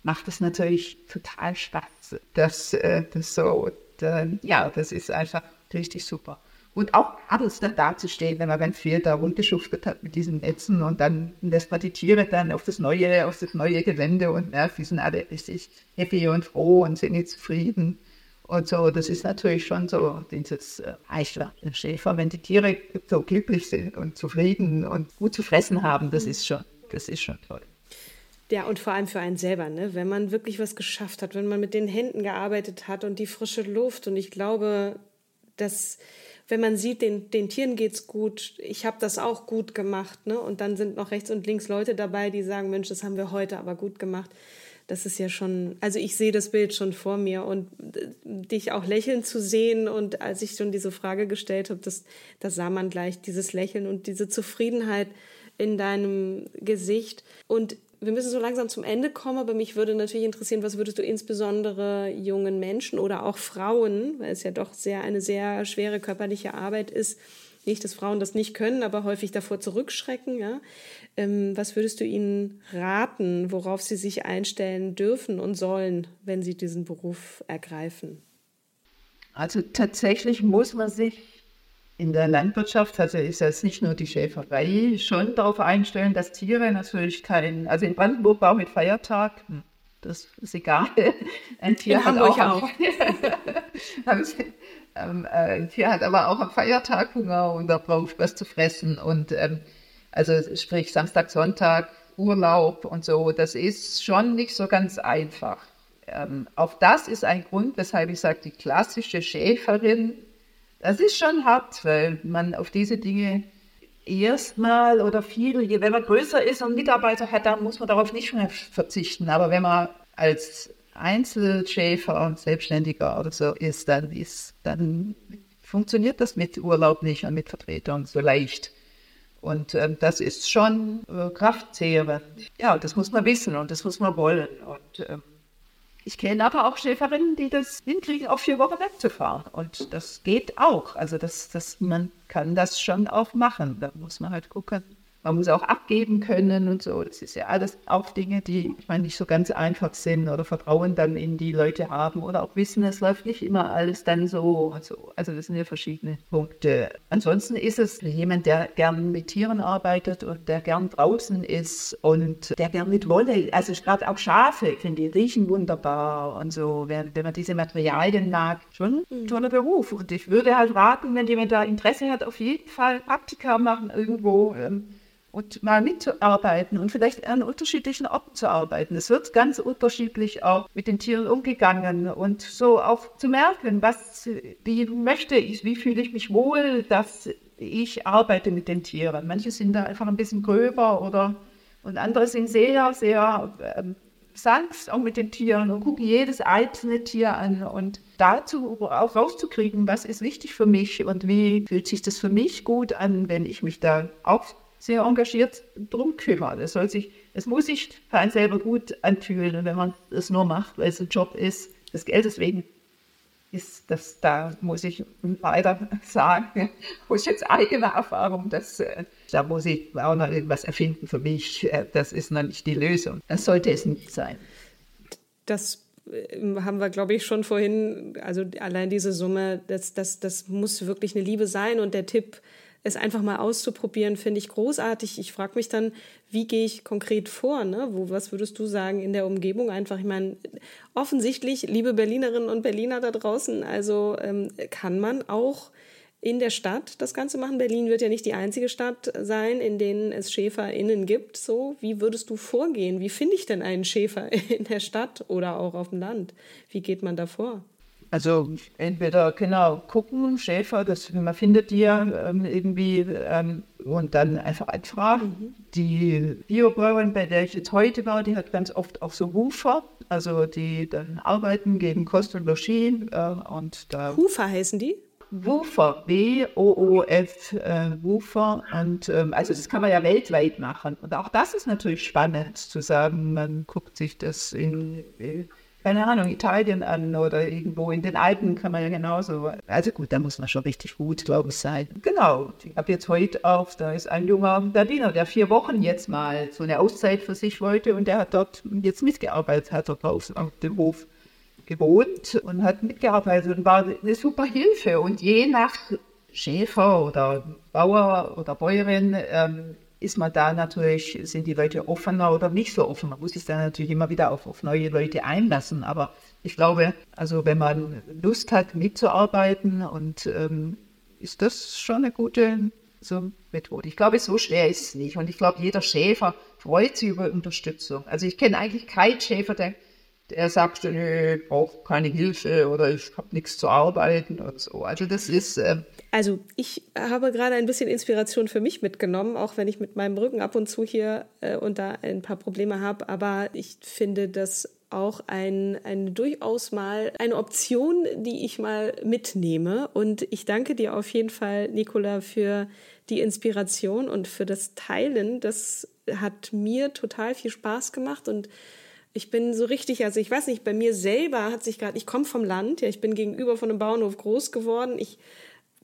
[0.03, 2.15] macht es natürlich total Spaß.
[2.33, 6.39] Das, äh, das so, dann, ja, das ist einfach richtig super.
[6.75, 10.99] Und auch dann dazustehen, wenn man ganz viel da rundgeschuftet hat mit diesen Netzen und
[10.99, 14.67] dann lässt man die Tiere dann auf das neue, auf das neue Gelände und ja,
[14.67, 17.99] die sind alle richtig happy und froh und sind nicht zufrieden.
[18.43, 23.69] Und so, das ist natürlich schon so dieses äh, Schäfer, wenn die Tiere so glücklich
[23.69, 27.61] sind und zufrieden und gut zu fressen haben, das ist schon, das ist schon toll.
[28.51, 29.95] Ja, und vor allem für einen selber, ne?
[29.95, 33.25] wenn man wirklich was geschafft hat, wenn man mit den Händen gearbeitet hat und die
[33.25, 34.07] frische Luft.
[34.07, 34.99] Und ich glaube,
[35.57, 35.97] dass
[36.47, 40.39] wenn man sieht, den, den Tieren geht's gut, ich habe das auch gut gemacht, ne?
[40.39, 43.31] Und dann sind noch rechts und links Leute dabei, die sagen, Mensch, das haben wir
[43.31, 44.29] heute aber gut gemacht.
[44.87, 48.73] Das ist ja schon, also ich sehe das Bild schon vor mir und äh, dich
[48.73, 52.03] auch lächeln zu sehen und als ich schon diese Frage gestellt habe, das,
[52.41, 55.07] da sah man gleich dieses Lächeln und diese Zufriedenheit
[55.57, 60.25] in deinem Gesicht und wir müssen so langsam zum Ende kommen, aber mich würde natürlich
[60.25, 65.01] interessieren, was würdest du insbesondere jungen Menschen oder auch Frauen, weil es ja doch sehr
[65.01, 67.19] eine sehr schwere körperliche Arbeit ist,
[67.65, 70.37] Nicht, dass Frauen das nicht können, aber häufig davor zurückschrecken.
[70.37, 70.59] Ja?
[71.15, 76.55] Ähm, was würdest du ihnen raten, worauf sie sich einstellen dürfen und sollen, wenn sie
[76.55, 78.21] diesen Beruf ergreifen?
[79.33, 81.32] Also tatsächlich muss man sich
[82.03, 86.69] in der Landwirtschaft, also ist es nicht nur die Schäferei, schon darauf einstellen, dass Tiere
[86.73, 89.63] natürlich kein, also in Brandenburg auch mit Feiertag, hm,
[90.01, 90.87] das ist egal.
[91.61, 92.63] Ein Tier in hat Hamburg auch.
[92.63, 92.69] auch.
[94.95, 98.43] ähm, äh, ein Tier hat aber auch am Feiertag Hunger und da braucht was zu
[98.43, 98.97] fressen.
[98.97, 99.61] Und ähm,
[100.11, 105.65] also sprich Samstag, Sonntag, Urlaub und so, das ist schon nicht so ganz einfach.
[106.05, 110.15] Ähm, auch das ist ein Grund, weshalb ich sage, die klassische Schäferin,
[110.83, 113.43] das ist schon hart, weil man auf diese Dinge
[114.05, 118.33] erstmal oder viel, wenn man größer ist und Mitarbeiter hat, dann muss man darauf nicht
[118.33, 119.29] mehr verzichten.
[119.29, 125.15] Aber wenn man als Einzelschäfer und Selbstständiger oder so ist, dann ist, dann
[125.61, 128.71] funktioniert das mit Urlaub nicht und mit Vertretern so leicht.
[129.39, 132.23] Und ähm, das ist schon äh, kraftzehrend.
[132.59, 134.47] Ja, das muss man wissen und das muss man wollen.
[134.65, 135.23] Und ähm,
[136.05, 139.43] ich kenne aber auch Schäferinnen, die das hinkriegen, auf vier Wochen wegzufahren.
[139.51, 140.95] Und das geht auch.
[140.95, 143.77] Also das, das, man kann das schon auch machen.
[143.79, 144.83] Da muss man halt gucken,
[145.23, 147.03] man muss auch abgeben können und so.
[147.03, 150.43] Das ist ja alles auch Dinge, die ich meine, nicht so ganz einfach sind oder
[150.45, 154.27] Vertrauen dann in die Leute haben oder auch wissen, es läuft nicht immer alles dann
[154.27, 154.71] so.
[154.73, 156.89] Also, also das sind ja verschiedene Punkte.
[157.09, 162.57] Ansonsten ist es jemand, der gern mit Tieren arbeitet und der gern draußen ist und
[162.59, 166.85] der gern mit Wolle, also gerade auch Schafe, ich finde die riechen wunderbar und so,
[166.87, 169.93] wenn, wenn man diese Materialien mag, schon ein toller Beruf.
[169.93, 173.89] Und ich würde halt raten, wenn jemand da Interesse hat, auf jeden Fall Praktika machen
[173.89, 174.53] irgendwo.
[174.55, 174.89] Ähm,
[175.33, 178.95] und mal mitzuarbeiten und vielleicht an unterschiedlichen Orten zu arbeiten.
[178.95, 184.29] Es wird ganz unterschiedlich auch mit den Tieren umgegangen und so auch zu merken, was,
[184.63, 189.25] wie möchte ich, wie fühle ich mich wohl, dass ich arbeite mit den Tieren.
[189.25, 191.33] Manche sind da einfach ein bisschen gröber oder
[191.81, 193.95] und andere sind sehr, sehr ähm,
[194.35, 199.87] sanft auch mit den Tieren und gucken jedes einzelne Tier an und dazu auch rauszukriegen,
[199.87, 203.47] was ist wichtig für mich und wie fühlt sich das für mich gut an, wenn
[203.47, 204.45] ich mich da auch
[204.83, 206.59] sehr engagiert drum kümmern.
[206.59, 210.43] Es, soll sich, es muss sich für einen selber gut anfühlen, wenn man es nur
[210.43, 211.71] macht, weil es ein Job ist.
[211.93, 212.65] Das Geld deswegen
[213.53, 215.05] ist das, da muss ich
[215.41, 216.69] leider sagen,
[217.07, 221.19] wo ich jetzt eigene Erfahrung, dass, äh, da muss ich auch noch irgendwas erfinden für
[221.19, 221.71] mich.
[221.71, 223.21] Äh, das ist noch nicht die Lösung.
[223.29, 224.35] Das sollte es nicht sein.
[225.45, 230.49] Das äh, haben wir, glaube ich, schon vorhin, also allein diese Summe, das, das, das
[230.49, 231.79] muss wirklich eine Liebe sein.
[231.79, 232.41] Und der Tipp,
[232.83, 235.17] es einfach mal auszuprobieren, finde ich großartig.
[235.17, 235.93] Ich frage mich dann,
[236.29, 237.63] wie gehe ich konkret vor?
[237.63, 237.87] Ne?
[237.91, 239.99] Wo, was würdest du sagen in der Umgebung einfach?
[239.99, 240.35] Ich meine,
[240.93, 245.71] offensichtlich, liebe Berlinerinnen und Berliner da draußen, also ähm, kann man auch
[246.19, 247.57] in der Stadt das Ganze machen.
[247.57, 251.37] Berlin wird ja nicht die einzige Stadt sein, in denen es SchäferInnen gibt.
[251.37, 252.99] So, wie würdest du vorgehen?
[252.99, 256.33] Wie finde ich denn einen Schäfer in der Stadt oder auch auf dem Land?
[256.69, 257.63] Wie geht man da vor?
[258.13, 258.47] Also
[258.77, 264.67] entweder genau gucken, Schäfer, das, man findet die ja ähm, irgendwie ähm, und dann einfach
[264.67, 265.35] anfragen.
[265.39, 265.55] Mhm.
[265.73, 269.83] Die Biobäuerin, bei der ich jetzt heute war, die hat ganz oft auch so Hufer,
[270.09, 274.15] also die dann arbeiten, geben Kost und Logis äh, und da.
[274.15, 274.95] Hufer heißen die?
[275.31, 278.63] Woofer, W-O-O-F, äh, Woofer.
[278.79, 280.97] Und ähm, also das kann man ja weltweit machen.
[281.01, 285.49] Und auch das ist natürlich spannend zu sagen, man guckt sich das in, in
[285.83, 289.51] keine Ahnung, Italien an oder irgendwo in den Alpen kann man ja genauso.
[289.67, 291.87] Also gut, da muss man schon richtig gut, glaube ich, sein.
[292.01, 296.07] Genau, ich habe jetzt heute auch, da ist ein junger Berliner, der vier Wochen jetzt
[296.07, 300.03] mal so eine Auszeit für sich wollte und der hat dort jetzt mitgearbeitet, hat dort
[300.05, 301.05] auf dem Hof
[301.65, 305.01] gewohnt und hat mitgearbeitet und war eine super Hilfe.
[305.01, 305.75] Und je nach
[306.31, 312.49] Schäfer oder Bauer oder Bäuerin ähm, ist man da natürlich, sind die Leute offener oder
[312.49, 313.09] nicht so offen.
[313.09, 315.83] Man muss sich da natürlich immer wieder auf, auf neue Leute einlassen.
[315.83, 316.13] Aber
[316.43, 320.77] ich glaube, also wenn man Lust hat, mitzuarbeiten und ähm,
[321.19, 322.71] ist das schon eine gute
[323.03, 323.87] so Methode.
[323.87, 325.17] Ich glaube, so schwer ist es nicht.
[325.17, 328.05] Und ich glaube, jeder Schäfer freut sich über Unterstützung.
[328.07, 329.75] Also ich kenne eigentlich keinen Schäfer, der,
[330.29, 334.83] der sagt, ich brauche keine Hilfe oder ich habe nichts zu arbeiten und so.
[334.83, 339.57] Also das ist, äh, also ich habe gerade ein bisschen Inspiration für mich mitgenommen, auch
[339.57, 342.81] wenn ich mit meinem Rücken ab und zu hier äh, und da ein paar Probleme
[342.81, 343.09] habe.
[343.09, 349.89] Aber ich finde das auch ein, eine durchaus mal eine Option, die ich mal mitnehme.
[349.95, 352.67] Und ich danke dir auf jeden Fall, Nicola, für
[353.09, 355.39] die Inspiration und für das Teilen.
[355.39, 358.49] Das hat mir total viel Spaß gemacht und
[359.15, 362.05] ich bin so richtig, also ich weiß nicht, bei mir selber hat sich gerade, ich
[362.05, 364.97] komme vom Land, ja, ich bin gegenüber von einem Bauernhof groß geworden.
[364.97, 365.19] Ich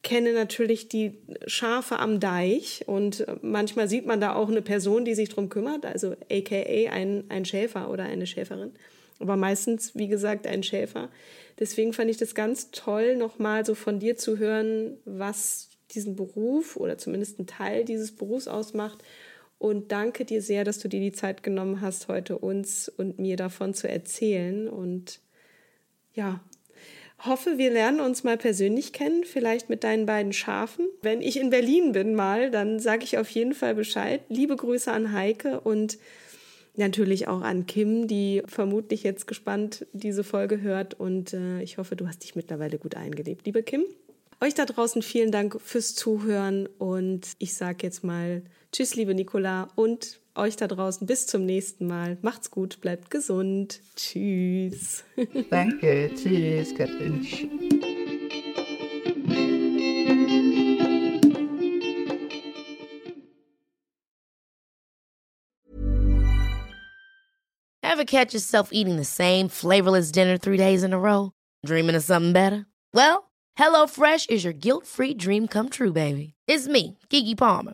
[0.01, 5.15] kenne natürlich die Schafe am Deich und manchmal sieht man da auch eine Person, die
[5.15, 8.71] sich drum kümmert, also aka ein, ein Schäfer oder eine Schäferin.
[9.19, 11.09] Aber meistens, wie gesagt, ein Schäfer.
[11.59, 16.77] Deswegen fand ich das ganz toll, nochmal so von dir zu hören, was diesen Beruf
[16.77, 19.03] oder zumindest einen Teil dieses Berufs ausmacht.
[19.57, 23.35] Und danke dir sehr, dass du dir die Zeit genommen hast, heute uns und mir
[23.35, 24.69] davon zu erzählen.
[24.69, 25.19] Und
[26.13, 26.39] ja,
[27.25, 30.87] hoffe, wir lernen uns mal persönlich kennen, vielleicht mit deinen beiden Schafen.
[31.01, 34.21] Wenn ich in Berlin bin mal, dann sage ich auf jeden Fall Bescheid.
[34.29, 35.97] Liebe Grüße an Heike und
[36.75, 40.99] natürlich auch an Kim, die vermutlich jetzt gespannt diese Folge hört.
[40.99, 43.45] Und äh, ich hoffe, du hast dich mittlerweile gut eingelebt.
[43.45, 43.83] Liebe Kim,
[44.41, 48.41] euch da draußen vielen Dank fürs Zuhören und ich sage jetzt mal
[48.71, 52.17] Tschüss, liebe Nicola und euch da draußen bis zum nächsten Mal.
[52.21, 53.81] Macht's gut, bleibt gesund.
[53.95, 55.03] Tschüss.
[55.49, 57.25] Danke, tschüss, Katrin.
[67.83, 71.33] Ever catch yourself eating the same flavorless dinner three days in a row?
[71.65, 72.65] Dreaming of something better?
[72.93, 76.35] Well, HelloFresh is your guilt-free dream come true, baby.
[76.47, 77.73] It's me, Kiki Palmer.